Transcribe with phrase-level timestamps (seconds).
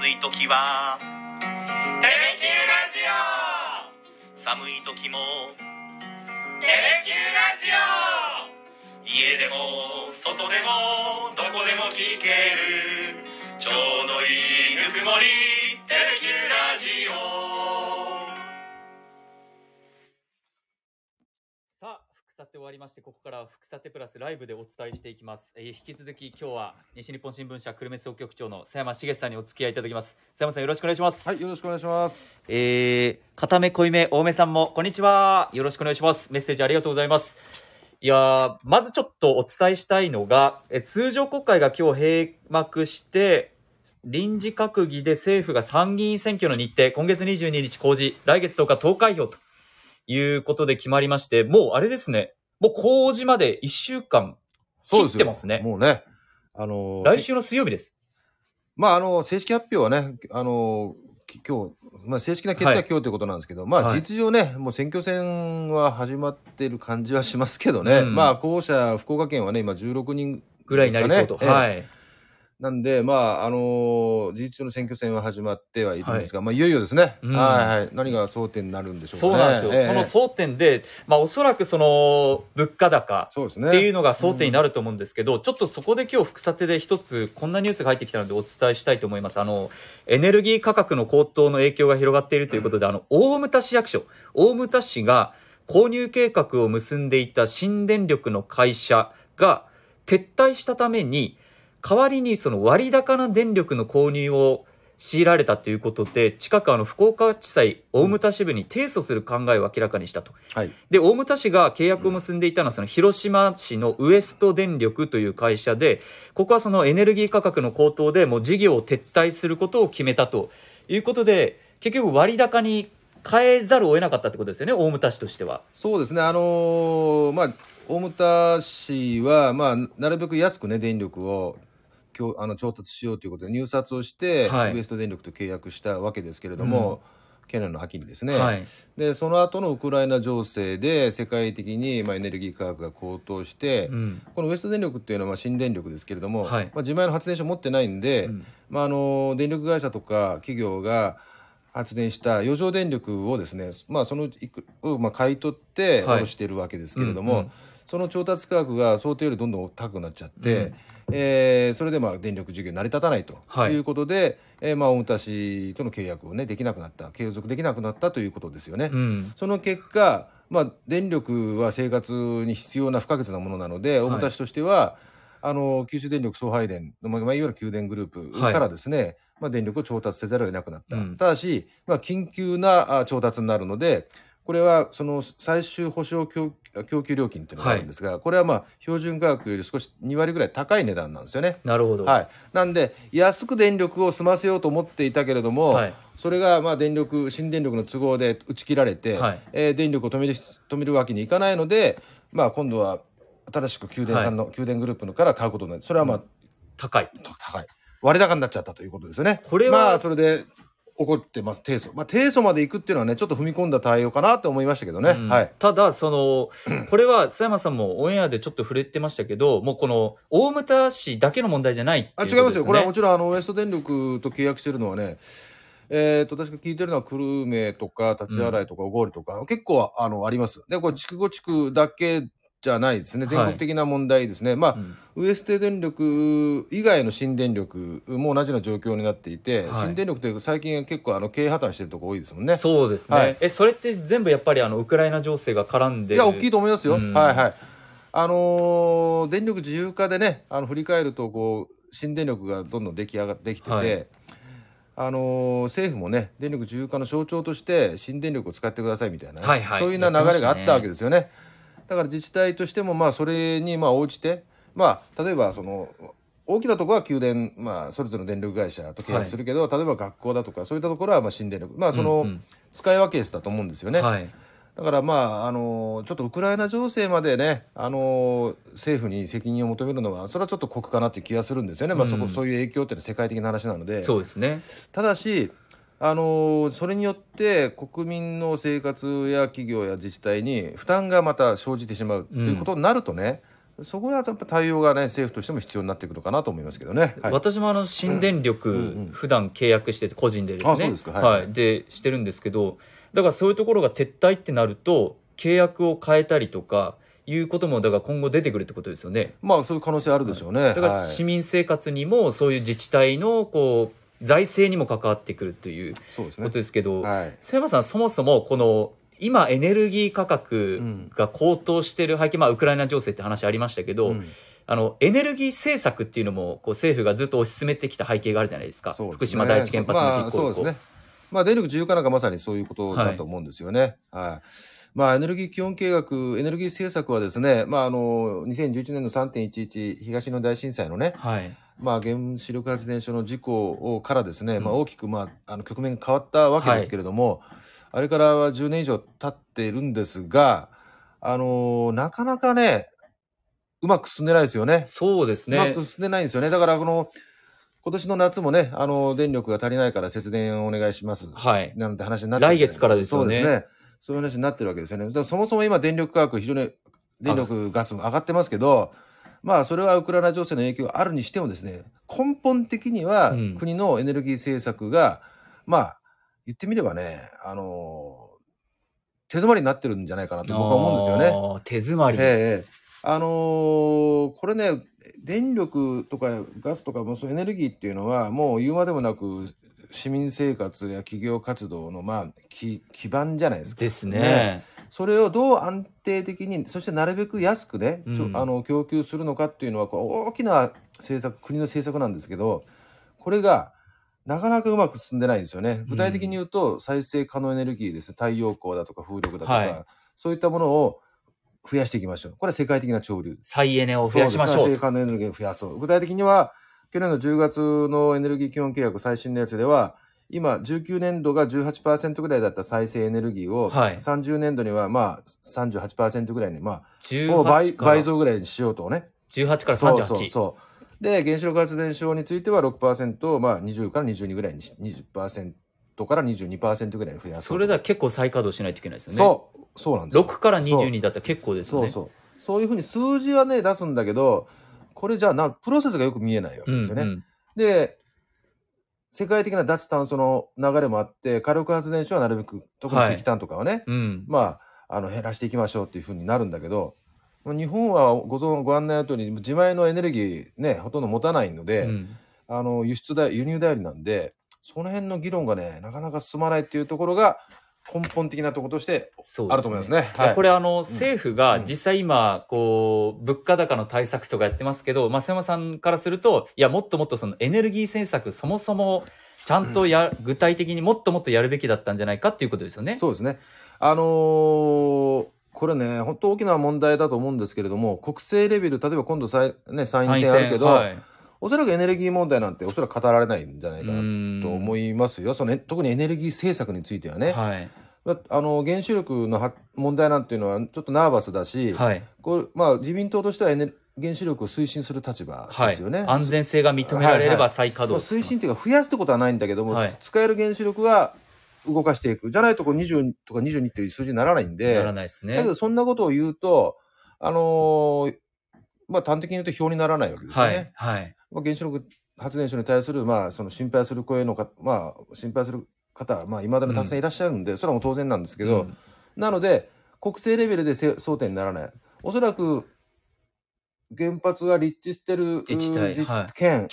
[0.00, 0.96] 暑い時は。
[2.00, 4.32] テレキューラジオ。
[4.34, 5.18] 寒い時も。
[6.58, 9.04] テレキューラジオ。
[9.04, 13.28] 家でも外でもどこでも聞ける。
[13.58, 17.04] ちょうどいいぬくもりテレキューラジ
[17.44, 17.49] オ
[22.50, 25.52] あ、福さて終わりまして、ここからは福さてプラスライブでお伝えしていきます。
[25.54, 30.16] えー引き続き今日は西日本新聞社久留米総局長の佐山茂さんにお付き合いいただきます。
[30.32, 31.28] 佐山さんよろしくお願いします。
[31.28, 32.40] はい、よろしくお願いします。
[32.48, 35.50] えー、片目濃いめ多めさんもこんにちは。
[35.52, 36.32] よろしくお願いします。
[36.32, 37.38] メッセージありがとうございます。
[38.00, 43.54] いやー、まずちょっとお伝えしたいのが、え通常国会が今日閉幕して、
[44.04, 49.38] 臨時閣議で政府が参議院選挙の日程、今月22日公示、来月10日投開票と
[50.06, 54.36] いうことで決まりまして、もうあれですね、もう公示まで1週間
[54.84, 55.12] そうですよ。
[55.12, 55.60] 切ってますね。
[55.64, 56.04] もうね、
[56.54, 57.94] あのー来週の水曜日です。
[58.76, 61.74] まあ、あの、正式発表はね、あのーき今日、
[62.04, 62.86] まあ、正式な決定ははい。
[62.88, 63.96] 今日ということなんですけど、まあ、はい。
[63.96, 68.14] 実情ね、もう選挙戦は始まってる感じはしますけどね、うん。
[68.14, 71.34] まあ、候補者、福岡県はね、今16人ぐらいになりそうと。
[71.36, 71.88] ですかねはい。
[72.60, 79.44] なんで、まあ、あのー事実上の選挙戦は始まってはいるんですが、まあ、いよいよですね、うんはいはい、何が争点になるんでしょそううかね。
[79.44, 79.72] なんですよ。
[79.72, 83.68] ええその争点で、まあおそらくその物価高、そうですね。
[83.68, 89.40] っていうのが争点になると思うんですけど、ちょっとそこで今日、副査定で一つ、こんなニュースが入ってきたのでお伝えしたいと思います。
[89.40, 89.70] あの、
[90.06, 95.32] エネルギー価格の高騰の影響が広がっているということで、あの、大牟田市役所、大牟田市が
[95.66, 99.64] 購入計画を結んでいた新電力の会社が
[100.04, 101.38] 撤退したために、
[101.82, 104.64] 代わりにその割高な電力の購入を
[105.00, 110.32] 強いられたということで、近くあの福岡地裁大牟田支部に提訴する考えを明らかにしたと。
[110.54, 110.72] はい。
[110.90, 116.02] で、大牟田市が契約を結んでいたのは、その広島市のウエスト電力という会社で、
[116.34, 120.50] ここはそのエネルギー価格の高騰でもう事業を撤退することを決めたと
[120.86, 122.90] いうことで、結局割高に
[123.28, 125.62] 変えざるを得なかったってことですよね、大牟田市としては。
[125.72, 127.54] そうですね、あのーまあ、
[127.88, 131.56] 大牟田市は、まあ、なるべく安くね、電力を
[132.38, 134.74] あの調達しようということで、入札をして、はい。
[134.74, 137.02] ウエスト電力と契約したわけですけれども、
[137.50, 138.64] 去年の秋にですね、はい。
[138.96, 144.22] でその後のウクライナ情勢で、世界的に、まあ、エネルギー価格が高騰して、うん。
[144.36, 146.66] このウエスト電力っていうのはまあ新電力ですけれども、はい。
[146.66, 148.46] まあ、自前の発電所持ってないんで、うん。
[148.68, 151.16] まあ、あの電力会社とか企業が
[151.72, 156.18] 発電した余剰電力をですね、まあ、そのいくをまあ買い取ってはい。
[156.18, 157.50] 卸しているわけですけれども、うんうん。
[157.88, 160.72] その調達価格が想定よりどんどん高くなっちゃって、
[161.12, 168.90] えーそれでまあ電力事業成り立たないとはいいうことで、えーまあ、大牟田市との契約を、ね、できなくなった継続できなくなったということですよね。
[168.92, 169.32] うん。
[169.36, 174.96] その結果、まあ、電力は生活に必要な不可欠なものなので、大牟田市としては、
[175.42, 180.96] あの九州電力送配電、まあ、いわゆる給電グループからですね、まあ、電力を調達せざるを得なくなった。
[180.96, 184.08] うんただし、まあ、緊急なあ調達になるので、
[184.50, 186.50] これはその最終保証供
[186.88, 191.58] 供給料金というのがあるんですが、これはまあ標準価格より少し2割ぐらい高い値段なんですよね。
[191.62, 192.04] なるほど。
[192.04, 202.02] はい、なんで安く電力を済ませようと思っていたけれども、はいそれがまあ電力新電力の都合で打ち切られて、はいえー電力を止める止めるわけにいかないので、
[202.32, 203.02] まあ、今度は
[203.54, 206.22] 新しく給電さんの、給電グループのから買うことになるそれはまあ、
[206.76, 207.08] 高い。
[207.22, 207.66] 高い
[208.02, 209.42] 割高になっちゃったということですよね。
[209.44, 210.44] これはまあそれで
[211.00, 215.10] 怒ってます提訴、まあ、提訴まで行くっていうのはねちょっと踏み込んだ対応かなと思いましたけどね。
[215.10, 215.28] うん。
[215.28, 215.52] はい。
[215.58, 216.50] ただ、その、
[216.90, 225.16] これは、佐山さんもオンエアでちょっと触れてましたけど、もうこの、大牟田市だけの問題じゃないっていね、あ違いますよ、これはもちろんあのウエスト電力と契約してるのはね、
[225.88, 230.62] えー、と確か聞いてるのは久留米とか立ち洗いとか小郡とか、結構あのあります。
[230.68, 232.28] で、これ、筑後地区だけ
[232.62, 234.96] じゃないですね、全国的な問題ですね、まあ、うん。
[235.16, 239.86] ウエスト電力以外の新電力も同じような状況になっていて、はい。
[239.86, 242.58] 新電力って最近結構あの経営破綻してるとこ多いですもんね。
[242.58, 243.16] そうですね。
[243.16, 243.36] はい。
[243.40, 246.96] え、それって全部やっぱりあの、ウクライナ情勢が絡んでるいや、大きいと思いますよ。
[246.96, 247.14] うん。
[247.14, 247.54] はいはい。
[248.12, 254.06] あのー電力自由化でね、あの振り返ると、こう、新電力がどんどん出来上がってきてて、はい。
[254.96, 259.78] あのー政府もね、電力自由化の象徴として、新電力を使ってくださいみたいなね、はいはい。
[259.78, 261.30] そういうような流れがあったわけですよね。
[261.90, 264.44] だから自治体としても、まあ、それにまあ応じて、
[264.76, 265.88] まあ、例えば、その、
[266.46, 274.00] 大きなところは給電、まあ、それぞれの電力会社と契約するけど、例えば学校だとか、そういったところはまあ新電力、まあ、その、うんうん使い分けしたと思うんですよね。
[274.00, 274.28] はい。
[274.76, 284.62] だからまあ、あのちょっとウクライナ情勢までね、あの政府に責任を求めるのは、それはちょっと酷かなっていう気がするんですよね、まあ、そこうんそういう影響っていうのは世界的な話なので、そうですね。
[284.92, 285.50] ただし、
[286.02, 293.42] あのそれによって国民の生活や企業や自治体に負担がまた生じてしまうということになるとね、
[293.82, 297.16] そこはやっぱ対応がね政府としても必要になってくるかなと思いますけどね。
[297.20, 300.72] はい、私もあの新電力、うんうん普段契約してて個人でですね。
[300.72, 301.12] あそうですか。
[301.12, 301.40] はい。
[301.42, 301.52] はい。
[301.52, 302.78] でしてるんですけど
[303.12, 306.94] だからそういうところが撤退ってなると契約を変えたりとか
[307.26, 309.34] いうこともだから今後出てくるってことですよね。
[309.42, 310.68] まあそういう可能性あるでしょうね。
[310.68, 311.08] だからはい。
[311.08, 316.58] 市民生活にもそういう自治体のこう財政にも関わってくるというそうですねこと。
[316.58, 317.36] ですけど、はい。
[317.40, 324.26] 瀬山さんそもそもこの今エネルギー価格が高騰してる背景、まあウクライナ情勢って話ありましたけど、うん
[324.66, 330.76] あのエネルギー政策っていうのもこう政府がずっと推し進めてきた背景があるじゃないですかすね福島第一原発の実行まあ、そうですね。
[331.32, 333.96] まあ、電力自由化なんかまさにそういうことだと思うんですよね。
[334.12, 334.46] はい。
[334.94, 336.02] まあ、エネルギー基本計画、
[336.38, 347.42] エネルギー政策はですね、まあ、あの、2011年の3.11東日本大震災のね、はいまあ、原子力発電所の事故をからですね、うんまあ、大きく、まあ、あの局面が変わったわけですけれども、
[347.92, 350.68] あれからは10年以上経っているんですが、
[351.20, 352.88] あのなかなかね、
[353.82, 354.84] うまく進んでないですよね。
[354.86, 356.50] そうですうまねく進んでないんですよね。
[356.50, 357.10] だから、この、
[357.82, 361.28] 今年の夏もね、あの、電力が足りないから節電をお願いします。
[361.32, 363.66] はいなんて話になってる来月からですよねそうですね。
[363.98, 365.24] そういう話になってるわけですよね。
[365.24, 366.70] そもそも今電力価格非常に、
[367.20, 368.92] 電力、ガスも上がってますけど、
[369.42, 373.56] まあそれはウクライナ情勢の影響があるにしてもですね、根本的にはうん。
[373.56, 375.22] 国のエネルギー政策が、
[375.66, 376.00] まあ
[376.46, 378.30] 言ってみればね、あの、
[379.28, 381.16] 手詰まりになってるんじゃないかなと僕は思うんですよ
[381.56, 381.60] ね。
[381.64, 384.82] 手詰まり、ええあのーこれね、
[385.22, 389.54] 電力とかガスとかもそうエネルギーっていうのは、もう言うまでもなく、
[389.90, 393.80] 市民生活や企業活動の、まあ、基基盤じゃないですか。
[393.80, 394.18] ですね。
[394.18, 402.64] ねそれをどう安定的に、そしてなるべく安くね、うんあの供給するのかっていうのは、こう大きな政策、国の政策なんですけど、
[403.18, 403.72] これが
[404.26, 405.84] なかなかうまく進んでないんですよね。
[405.88, 408.12] 具体的に言うと、再生可能エネルギーです。
[408.12, 409.84] 太陽光だとか風力だとか、はい
[410.16, 411.00] そういったものを
[411.64, 412.34] 増やしていきましょう。
[412.36, 413.38] これは世界的な潮流。
[413.40, 415.78] 再エネを増やしましょそう再生可能エネルギーを増やそう。
[415.78, 416.52] 具体的には、
[416.92, 419.96] 去年の10月のエネルギー基本契約最新のやつでは、
[420.32, 429.08] 今、19年度が18%ぐらいだった再生エネルギーを、はい30年度にはまあ38%ぐらいに、まあ、18もう倍倍増ぐらいにしようとね。
[429.30, 430.56] 18から38そうそうそ
[431.00, 431.04] う。
[431.04, 435.54] で、原子力発電所については6%を、まあ、20から22ぐらいにし、20%
[436.06, 437.42] から22%ぐらいに増やそう。
[437.42, 440.24] それでは結構再稼働しないといけないですよねそう、そうなんですよ。
[440.24, 442.40] 6から22だったら結構ですよねそうそう。
[442.40, 444.48] そういうふうに数字はね、出すんだけど、
[444.94, 447.02] これじゃあな、プロセスがよく見えないわけですよね。
[447.02, 447.24] うんうん
[447.56, 447.98] で、
[449.12, 454.24] 世界的な脱炭素の流れもあって、火力発電所はなるべく、特にはい石炭とかはね、うん。
[454.28, 454.58] ま
[454.88, 456.96] あ、あの、減らしていきましょうっていうふうになるんだけど、
[457.44, 462.08] 日本はご存ご案内の通り、自前のエネルギーね、ほとんど持たないので、うん。
[462.48, 467.38] あの、輸出代、輸入代理なんで、その辺の議論がね、なかなか進まないっていうところが、
[467.92, 469.12] 根本的なところとして
[469.48, 470.08] あると思いますね。
[470.18, 479.04] いやこれあの政府がうん実際今こう物価高の対策とかやってますけど増山さんからするといやもっともっとそのエネルギー政策そもそも
[479.44, 482.96] ちゃんとや具体的にもっともっとやるべきだったんじゃないかっていうことですよね。
[482.96, 483.38] そうですね。
[483.78, 491.02] あのーこれね、本当大きな問題だと思うんですけれども、国政レベル、例えば今度さい、ね、参院選あるけど、はい
[491.40, 495.34] おそらくエネルギー問題なんておそらく語られないんじゃないかなと思いいますよ。
[495.34, 497.32] そのね特にエネルギー政策についてはね。
[497.32, 497.70] はい
[498.04, 506.04] だあの原子力のは問題なんていうのはちょっとナーバスだし、はいこれまあ、自民党としてはエネ原子力を推進する立場はいですよね。
[506.06, 511.14] 安全性が認められればはいはいまあ再稼働推進というか増やすってことはないんだけども、はい使える原子力は
[511.66, 512.30] 動かしていく。
[512.30, 514.74] じゃないとこう20とか22っていう数字にならないんで。
[514.74, 515.48] ならないですねだけ。
[515.48, 516.78] どそんなことを言うと、
[517.18, 518.14] あのー
[518.90, 520.72] まあ端的に言うと票にならないわけですよはね。
[520.72, 521.16] いはい。
[521.30, 521.86] まあ、原子力
[522.18, 528.76] 発電所に対する、まあ、その心配する声のか、まあ、心配する方は、まあ、未だにたくさんいらっしゃるんで、それはもう当然なんですけど、うん。
[529.16, 529.70] なので、
[530.00, 531.72] 国政レベルでせ争点にならない。
[532.02, 532.68] おそらく、
[533.96, 536.26] 原発が立地してる自治体自治はい。
[536.34, 536.68] 県。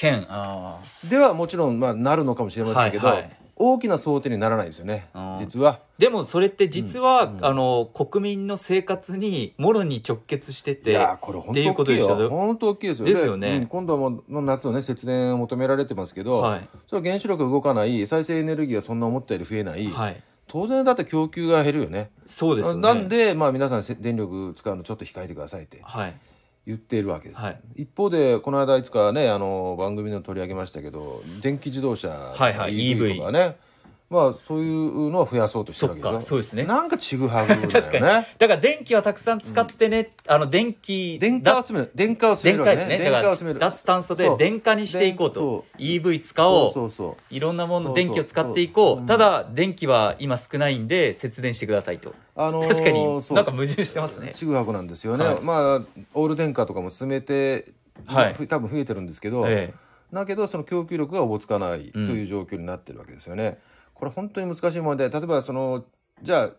[1.10, 5.10] ではもちろん、まあ、なるのかもしれあませんけど、はいはい大きな争点にならないですよね。
[5.40, 5.80] 実は。
[5.98, 7.46] でもそれって実は、うんうん。
[7.46, 12.30] あの国民の生活にもろに直結していてやーこれ本当大きいよ。
[12.30, 13.06] 本当大きいですよ。
[13.06, 13.58] ですよね。
[13.58, 16.70] うん今度はもうの夏をね、節電を求められてますけど、はい。
[16.88, 20.24] それは原子力が動かない、再生エネルギーがそんな思ったより増えない、はい。
[20.48, 22.12] 当然だって供給が減るよね。
[22.26, 22.82] そうですよね。
[22.82, 25.80] なんで、まあ皆さんせ電力使うのちょっと控えてくださいって。
[25.82, 26.16] はい
[26.68, 27.42] 言っているわけです。
[27.42, 33.56] はい一方で、この間いつかね、あの、番組でも取り上げましたけど、電気自動車、はいはい EV とかね、
[34.10, 36.20] まあそういうのは増やそうとしてるわけでしょ。
[36.20, 36.64] かそうですね。
[36.64, 37.68] なんかちぐはぐだよね。
[37.74, 38.02] 確かに。
[38.04, 41.92] だから電気はたくさん使ってね、あの電気電化を進める。
[41.94, 42.72] 電化を進め電るね。
[42.72, 43.60] 化ですね電化を進める。
[43.60, 45.34] ら脱炭素で電化にしていこうと。
[45.34, 46.72] そ EV 使おう。
[46.72, 48.98] そうそういろんなもの電気を使っていこう。
[49.00, 52.14] そうただ電気は今少ないんで節電してくださいと。
[52.38, 54.32] あのー 確かになんか矛盾してますね。
[54.34, 55.42] ちぐはぐなんですよね、はい。
[55.42, 55.82] まあ
[56.14, 57.66] オール電化とかも進めて、
[58.06, 58.36] はい。
[58.48, 59.74] 多分増えてるんですけど、え
[60.14, 63.58] だけどその供給力がおぼつかないという状況になってるわけですよね。
[63.98, 65.10] これ本当に難しい問題。
[65.10, 65.86] で例えばその
[66.22, 66.52] じゃあ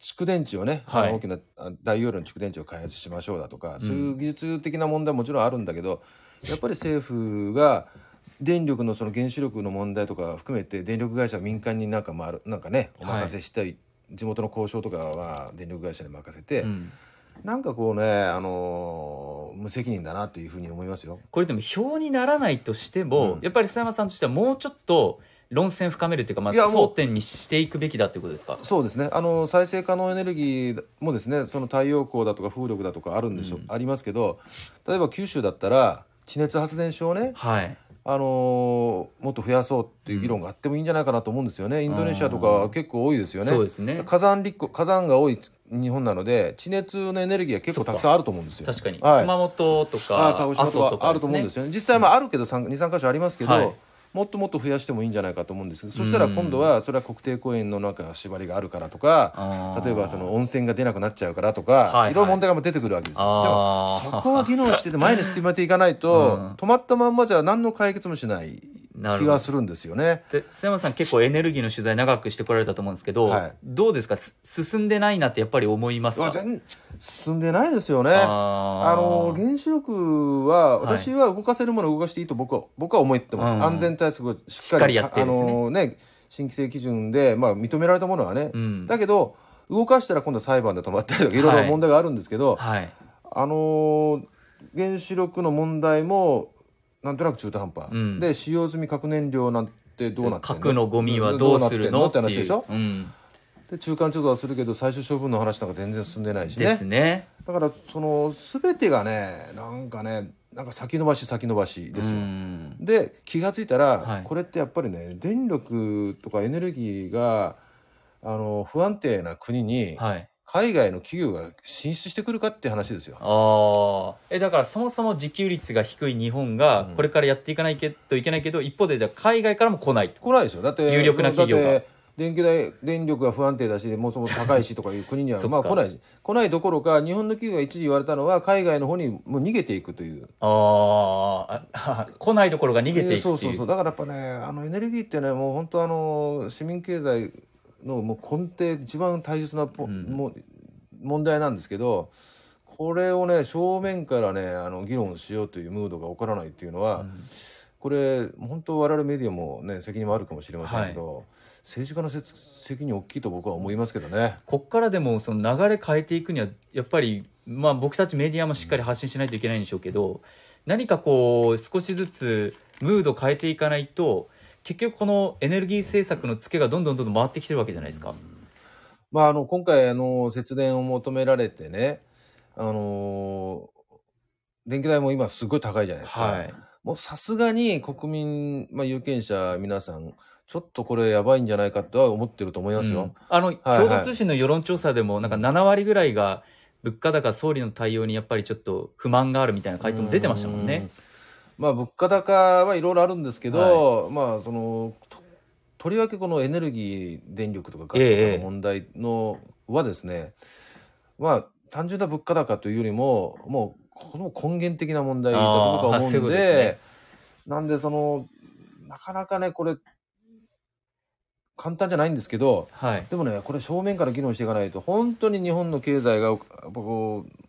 [0.00, 1.12] 蓄電池をね、はい。
[1.12, 6.02] 大きなあ大容量の蓄電池を開発しましょうだとか、そういう技術的な問題はもちろんあるんだけど
[6.48, 7.86] やっぱり政府が
[8.40, 13.76] 電力のその原子力の問題とか含めて電力会社民間になんか回るなんかねお任せしたい、
[14.10, 16.92] 地元の交渉とかは電力会社に任せて、えうん。
[17.44, 21.18] なんかこうね、あのー無責任だなというふうに思いますよ。
[21.30, 23.40] これでも票にならないとしても、うん。
[23.42, 25.20] やっぱり須山さんとしてはもうちょっと
[25.50, 28.58] 論戦深めるっていうか、まあ、争点にしていくべきだっていうことですか？
[28.62, 29.08] そうですね。
[29.12, 33.64] あの再生可能エネルギーもですねその太陽光だとか風力だとかあるんでしょ、うん。
[33.68, 34.38] ありますけど
[34.86, 37.76] 例えば九州だったら地熱発電所をね、はい。
[38.02, 43.50] あのーもっと増やそうっていう議論があってもいいんじゃないかなと思うんですよね、インドネシアとかは結構多いですよね。
[43.50, 44.02] そうですね。
[44.06, 45.38] 火山立火火山が多い
[45.70, 48.66] 日本なので地熱のエネルギーは結構たくさんあると思うんですよ。
[48.66, 49.20] 確かに、はい。
[49.22, 51.70] 熊本とか鹿児島とかあると思うんですよね。
[51.74, 53.74] 実際まああるけど23箇所ありますけど、はい
[54.12, 62.10] もっともっと増やしてもいいんじゃないかと思うんですけどそしたら今度はそれは国定公園のなんか縛りがあるからとか例えばその温泉が出なくなっちゃうからとか、はいはい。
[62.12, 63.42] いろいろ問題が出てくるわけですよ。
[63.42, 66.52] でもそこは議論してて前に進めていかないと、うん。
[66.54, 68.62] 止まったまんまじゃ何の解決もしない
[69.18, 70.24] 気がするんですよね。
[70.30, 73.52] で須山さん結構エネルギーの取材長くしてこられたと思うんですけど、はい。
[73.64, 74.16] どうですか？
[74.16, 76.32] す進んでないなってやっぱり思いますか？
[76.98, 78.10] 進んでないですよね。
[78.12, 80.98] ああのー原子力ははい。
[80.98, 83.62] 私は動かせるものを動かしていいと僕は僕は思ってます、うん。
[83.62, 85.52] 安全対策をしっかりやってあですね。
[85.52, 88.86] のね新規制基準で、まあ、認められたものはね、うん。
[88.86, 89.34] だけど
[89.70, 91.42] 動かしたら今度は裁判で止まったりとかい。
[91.42, 92.92] ろいろ問題があるんですけど、はい。
[93.32, 94.22] あの
[94.76, 96.52] 原子力の問題も
[97.02, 98.20] なんとなく中途半端、うん。
[98.20, 102.28] で使用済み核燃料なんてどうなってん核のゴミはどうするのっていうどうなってんの？
[102.28, 102.64] って話でしょ？
[102.68, 103.12] うん、
[103.70, 106.66] で中間調査はするけど最終処分の話なんか全然進んでないしね。
[106.66, 107.28] ですね。
[107.46, 112.16] だからその全てがねなんかねなんか先延ばし先延ばしですよ。
[112.16, 112.76] うん。
[112.80, 114.22] で気が付いたら、はい。
[114.24, 117.56] これってやっぱりね電力とかエネルギーが
[118.22, 123.18] あの不安定な国にはい海外の企業が進出してくるかって話ですよ。
[123.20, 126.96] ああえだからそもそも自給率が低い日本がうん。
[126.96, 130.20] これからやっていかないといけないけど、一方でじゃあ海外からも来ないと。
[130.20, 130.62] 来ないですよ。
[130.62, 131.82] だって有力な企業が。
[132.16, 136.00] 電気代電力が不安定だしもうそもそも高いしとかいう国には まあ来ないし。
[136.20, 140.28] 来ないどころか日本の企業が一時言われたのは海外の方にもう逃げていくという。
[140.40, 141.60] あー。
[141.72, 143.66] あ 来ないところが逃げていくっていう,、そうそうそう。
[143.68, 147.32] だからやっぱねあのエネルギーってねもう本当あの市民経済
[147.84, 150.04] のもう根底一番大切なポ、うん。
[150.04, 150.34] もう
[151.02, 152.10] 問題なんですけど
[152.64, 157.04] これをね正面からねあの議論しようというムードが起こらないっていうのは、
[157.78, 161.24] これ本当我々メディアもね責任もあるかもしれませんけど、
[161.62, 164.36] 政治家の責任大きいと僕は思いますけどね。
[164.46, 170.20] こっからでもその流れ変えていくにはやっぱり、まあ、僕たちメディアもしっかり発信しないといけないんでしょうけど
[170.66, 174.28] 何かこう少しずつムード変えていかないと
[174.62, 178.14] 結局このエネルギー政策のツケがどんどんどんどん回ってきてるわけじゃないですか。
[179.10, 182.00] まあ、あの今回あの節電を求められてね
[182.56, 183.70] あの
[184.66, 186.20] 電気代も今すごい高いじゃないですか。
[186.20, 190.14] はい、もうさすがに国民、まあ、有権者皆さん、
[190.46, 193.02] ちょっとこれやばいんじゃないかとは思ってると思いますよ。
[193.02, 196.42] うんあの、はい共同通信の世論調査でもなんか7割ぐらいが
[196.82, 200.76] 物価高総理の対応にやっぱりちょっと不満があるみたいな回答も出てましたもんね。
[200.76, 200.90] うん。
[201.60, 202.32] まあ物価高
[202.64, 205.22] はいろいろあるんですけど、まあそのと
[205.76, 209.38] とりわけこのエネルギー電力とかガスとかの問題の
[209.68, 210.32] はですね、
[211.18, 216.78] まあ単純な物価高というよりももうこの根源的な問題だと僕は思うんでね。
[217.46, 218.26] なんでその
[218.88, 219.76] なかなかねこれ
[221.56, 223.06] 簡単じゃないんですけどはい。
[223.10, 227.39] でもねこれ正面から議論していかないと本当に日本の経済がこう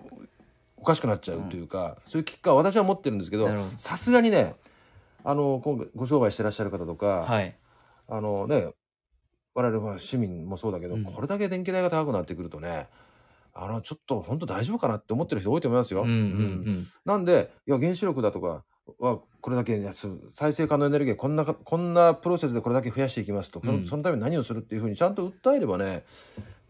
[0.82, 3.48] おかしくなっちゃうというか、そういう危機感は私は持ってるんですけど
[3.78, 4.56] さすがにね
[5.24, 7.56] あの今回ご商売してらっしゃる方とか、はい。
[8.10, 8.74] あのね
[9.54, 12.88] 我々は市民もそうだけど、うんこれだけ電気代が高くなってくるとね
[13.54, 16.02] あのちょっと本当大丈夫かなって思ってる人多いと思いますよ。
[16.02, 16.18] うんうんう
[16.72, 16.88] ん。
[17.06, 18.64] なんでいや原子力だとか
[19.00, 26.04] はこれだけ安再生可能エネルギーこんなかこんなプロセスでこれだけ増やしていきますと、そのうんそのために何をするっていうふうにちゃんと訴えればね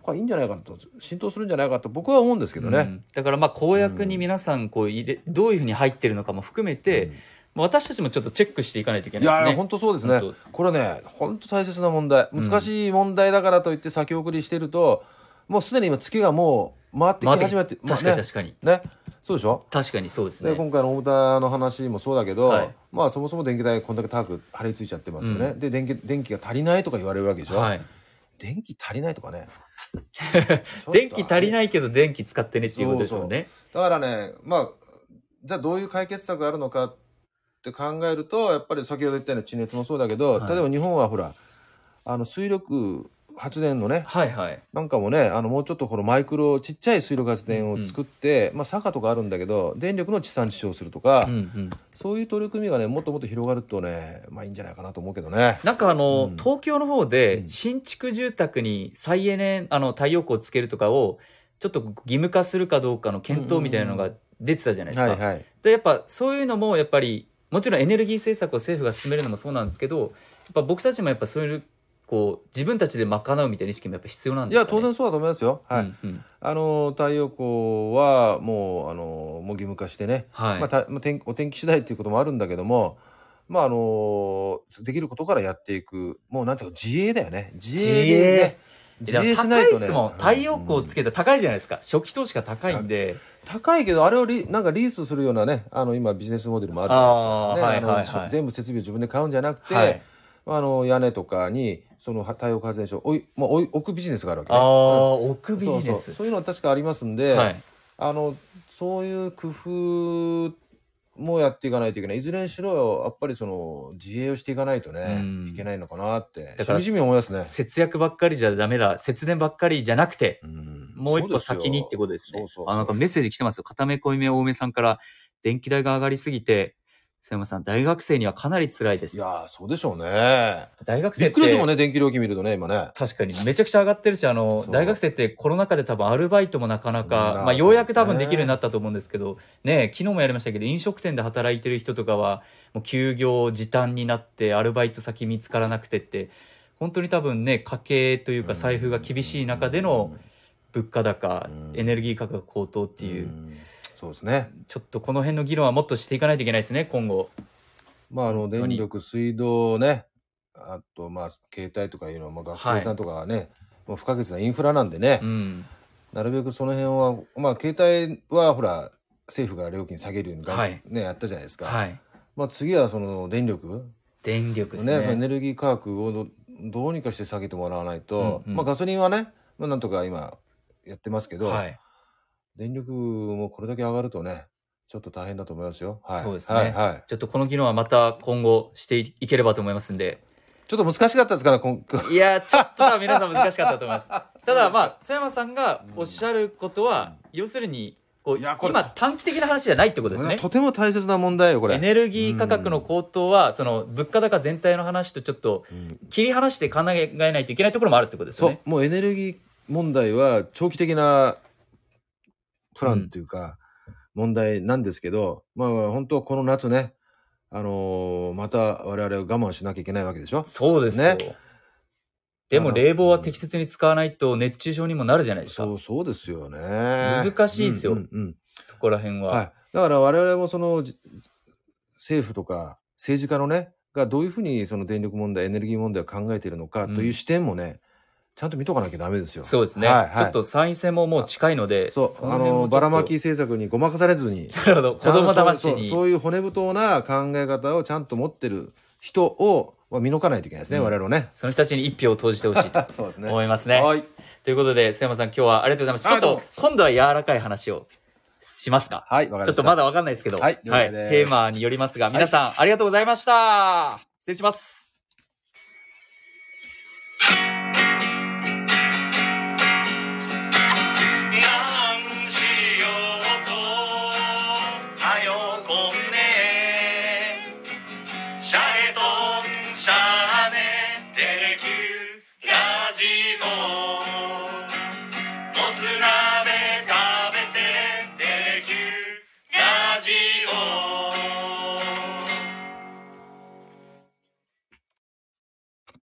[0.01, 2.79] 僕はいいんじゃないかなと浸透するんじゃないかと僕は思うんですけどね。
[2.79, 3.03] うん。
[3.13, 7.11] だからまあ公約に皆さんこう入れどういうふうに入ってるのかも含めて、
[7.53, 9.49] まあ私たちもちょっとチェックしていかないといけいないですね。
[9.49, 10.19] やー本当そうですね。
[10.19, 12.27] 本これね本当大切な問題。
[12.33, 12.49] うん。
[12.49, 15.03] 難しい問題だからといって先送りしてると、
[15.47, 18.55] もうすでに今月がもう回ってき始めて確かに確かに。
[18.61, 18.83] まあね。
[18.83, 18.91] ね
[19.21, 19.65] そうでしょ？
[19.69, 20.55] 確かにそうですでね。
[20.55, 22.69] 今回の大田の話もそうだけど、はい。
[22.91, 27.81] まあそもそも電気代こんだけ高く張り付いちゃってますよね、うで電気電気が足りないとか言われるわけでしょ、はい。
[28.41, 29.47] 電気足りないとかね。
[30.91, 33.47] 電気足りいないけど電気使ってねっていうことですもんね。
[33.71, 34.71] だからねまあ
[35.43, 36.97] じゃあどういう解決策があるのかっ
[37.63, 40.49] て考えるとやっぱり先ほど言ったような地熱もそうだけど、はい。
[40.49, 41.35] 例えば日本はほら
[42.03, 44.61] あの水力発電のねはいはい。
[44.71, 51.69] なんかもねあのもうちょっとこのマイクロちっちゃい水力発電を作って、まあ坂とかあるんだけど電力の地産地消するとか、うんうん。
[51.95, 55.59] そういう取り組みがねもっともっと広がるとねまあいいんじゃないかなと思うけどね。
[55.63, 61.17] なんかあの、うん東京の方でうん新築住宅に再エネ、あの太陽光をつけるとかを
[61.59, 65.37] ちょっと義務化するかどうかの検討みたいなのが出てたじゃないですか。
[65.63, 70.09] でやっぱそういうのもやっぱりもちろんエネルギー政策を政府が進めるのもそうなんですけどやっ
[70.53, 71.63] ぱ僕たちもやっぱそういう
[72.11, 75.61] こう自分たちで賄うみたいな意識もやっぱ必要なんですか、ね、いや当然そうだと思いますよ。
[75.69, 75.83] はい。
[75.83, 76.25] うんうん。
[76.41, 82.97] あの太陽光はもうあのもう義務化してね、はい、まあたまあ天お天気次第っていうこともあるんだけども。
[83.47, 86.19] まああのできることからやっていく。
[86.29, 87.51] もうなんていうか自衛だよね。
[87.55, 88.57] 自衛でね。
[89.01, 89.35] 自衛。
[89.35, 89.77] しないとね。
[89.77, 90.09] いですもん。
[90.17, 93.15] 太陽光をつけて高いじゃないですか、初期投資が高いんで、
[93.45, 97.21] 高いけどあれをリなんかリースするようなねあの今ビジネスモデルもあるじゃないです
[97.61, 98.29] か、ねはいはいはい。
[98.29, 100.01] 全部設備を自分で買うんじゃなくて、はい。
[100.45, 105.29] あの屋根とかにその太陽光発電所を置い、まあ、置い置くビジネスがあるわけああね。
[105.29, 106.13] 置くビジネス。
[106.15, 107.61] そういうのは確かありますんで、はい。
[107.97, 108.35] あの
[108.69, 110.53] そういう工夫
[111.21, 112.17] もやっていかないといけない。
[112.17, 115.49] いずれにしろやっぱりその自衛をしていかないとね、うん。
[115.49, 116.63] いけないのかなって。
[116.63, 117.45] しみじみ思いますね。
[117.45, 118.97] 節約ばっかりじゃダメだ。
[118.97, 120.93] 節電ばっかりじゃなくてうん。
[120.95, 122.39] もう一歩先にってことですね。
[122.39, 123.63] そうそうそうあなんかメッセージ来てますよ。
[123.63, 124.99] 片目濃いめ多めさんから
[125.43, 126.75] 電気代が上がりすぎて
[127.23, 129.15] 瀬山さん大学生にはかなり辛いです。
[129.15, 130.67] いやーそうでしょうね。
[130.85, 132.89] 大学生びっくりするもんね電気料金見るとね今ね。
[132.95, 133.35] 確かに。
[133.45, 142.41] めちゃくちゃ上がってるしあの大学生ってコロナ禍で多分アルバイトもなかなか、まあ、ようやく多分できるようになったと思うんですけどね昨日もやりましたけど飲食店で働いてる人とかは
[142.73, 146.31] もう休業時短になってアルバイト先見つからなくてって
[146.79, 150.11] 本当に多分ね家計というか財布が厳しい中での
[150.73, 151.71] 物価高、うん。
[151.75, 153.57] エネルギー価格高騰っていう、ん
[153.93, 154.49] そうですね。
[154.67, 157.29] ちょっとこの辺の議論はもっとしていかないといけないですね今後。
[158.11, 160.05] まあ、あの電力、水道ね、
[160.53, 163.49] あと、まあ、携帯とかいうのは、まあ、学生さんとかはね、
[163.87, 165.65] もう不可欠なインフラなんでね、うん。
[166.13, 168.91] なるべくその辺は、まあ、携帯はほら、
[169.27, 170.81] 政府が料金下げるようにが、はい。
[170.85, 171.67] ね、やったじゃないですか。
[171.67, 171.99] はい。
[172.35, 173.89] まあ、次はその電力、
[174.23, 174.99] 電力ですね。
[174.99, 176.27] ねエネルギー価格をど
[176.63, 178.55] どうにかして下げてもらわないと、うんうん。
[178.57, 180.37] まあ、ガソリンはね、まあ、なんとか今
[180.85, 181.79] やってますけど、はい
[182.61, 184.45] 電力もこれだけ上がるとね、
[184.87, 185.99] ちょっと大変だと思いますよ。
[186.03, 187.03] はい、そうですねはい、はい。
[187.07, 190.21] ちょっとこの議論はまた今後していければと思いますんで。
[190.67, 194.09] ちょっと難しかったですから、今 いや、ちょっと皆さん難しかったと思います。
[194.45, 200.37] ただまあ、佐山さんがおっしゃることは、要するに、こう、いやこれ今短期的な話じゃないってことですね。
[200.37, 201.75] とても大切な問題よ、これ。
[201.75, 208.61] エネルギー価格の高騰は、その物価高全体の話とちょっとうん切り離して考えないといけないところもあるってことですよね。
[208.63, 209.35] そう、もうエネルギー
[209.67, 211.37] 問題は長期的な
[212.75, 213.57] プランというか、
[214.13, 216.93] 問題なんですけど、まあ本当はこの夏ね、
[217.49, 220.43] あのーまた我々は我慢しなきゃいけないわけでしょ？
[220.47, 221.03] そうですよ。
[221.03, 221.17] ね
[222.49, 225.63] でも冷房は適切に使わないと熱中症にもなるじゃないですか。
[225.63, 226.59] そう、そうですよね。
[226.59, 228.35] 難しいですようんうんうん
[228.67, 229.29] そこら辺は。
[229.29, 229.51] はい。
[229.71, 230.97] だから我々もそのじ
[231.95, 237.79] 政府とか政治家のね、がどういうふうにその電力問題、エネルギー問題を考えているのかという視点もね、
[238.35, 239.43] ちゃんと見とかなきゃダメですよ。
[239.43, 245.89] そうですね、はいはいちょっと参院選ももう近いので、そう、あのばらまき政策にごまかされずに、なるほど、子供騙しに。
[245.89, 251.29] そういう骨太な考え方をちゃんと持ってる人をまあ見抜かないといけないですね、うん我々はね。
[251.35, 253.81] その人たちに一票を投じてほしいと そうですね思いますね。
[253.81, 254.03] はい。
[254.43, 256.21] ということで、須山さん、今日はありがとうございます。
[256.21, 257.87] ちょっと、今度は柔らかい話を
[258.41, 259.05] しますか？
[259.07, 259.47] はい、わかりました。
[259.47, 263.99] ちょっとまだわかんないですけど、はい了解ですテーマによりますが、皆さん、ありがとうございました。
[264.21, 264.80] 失礼します。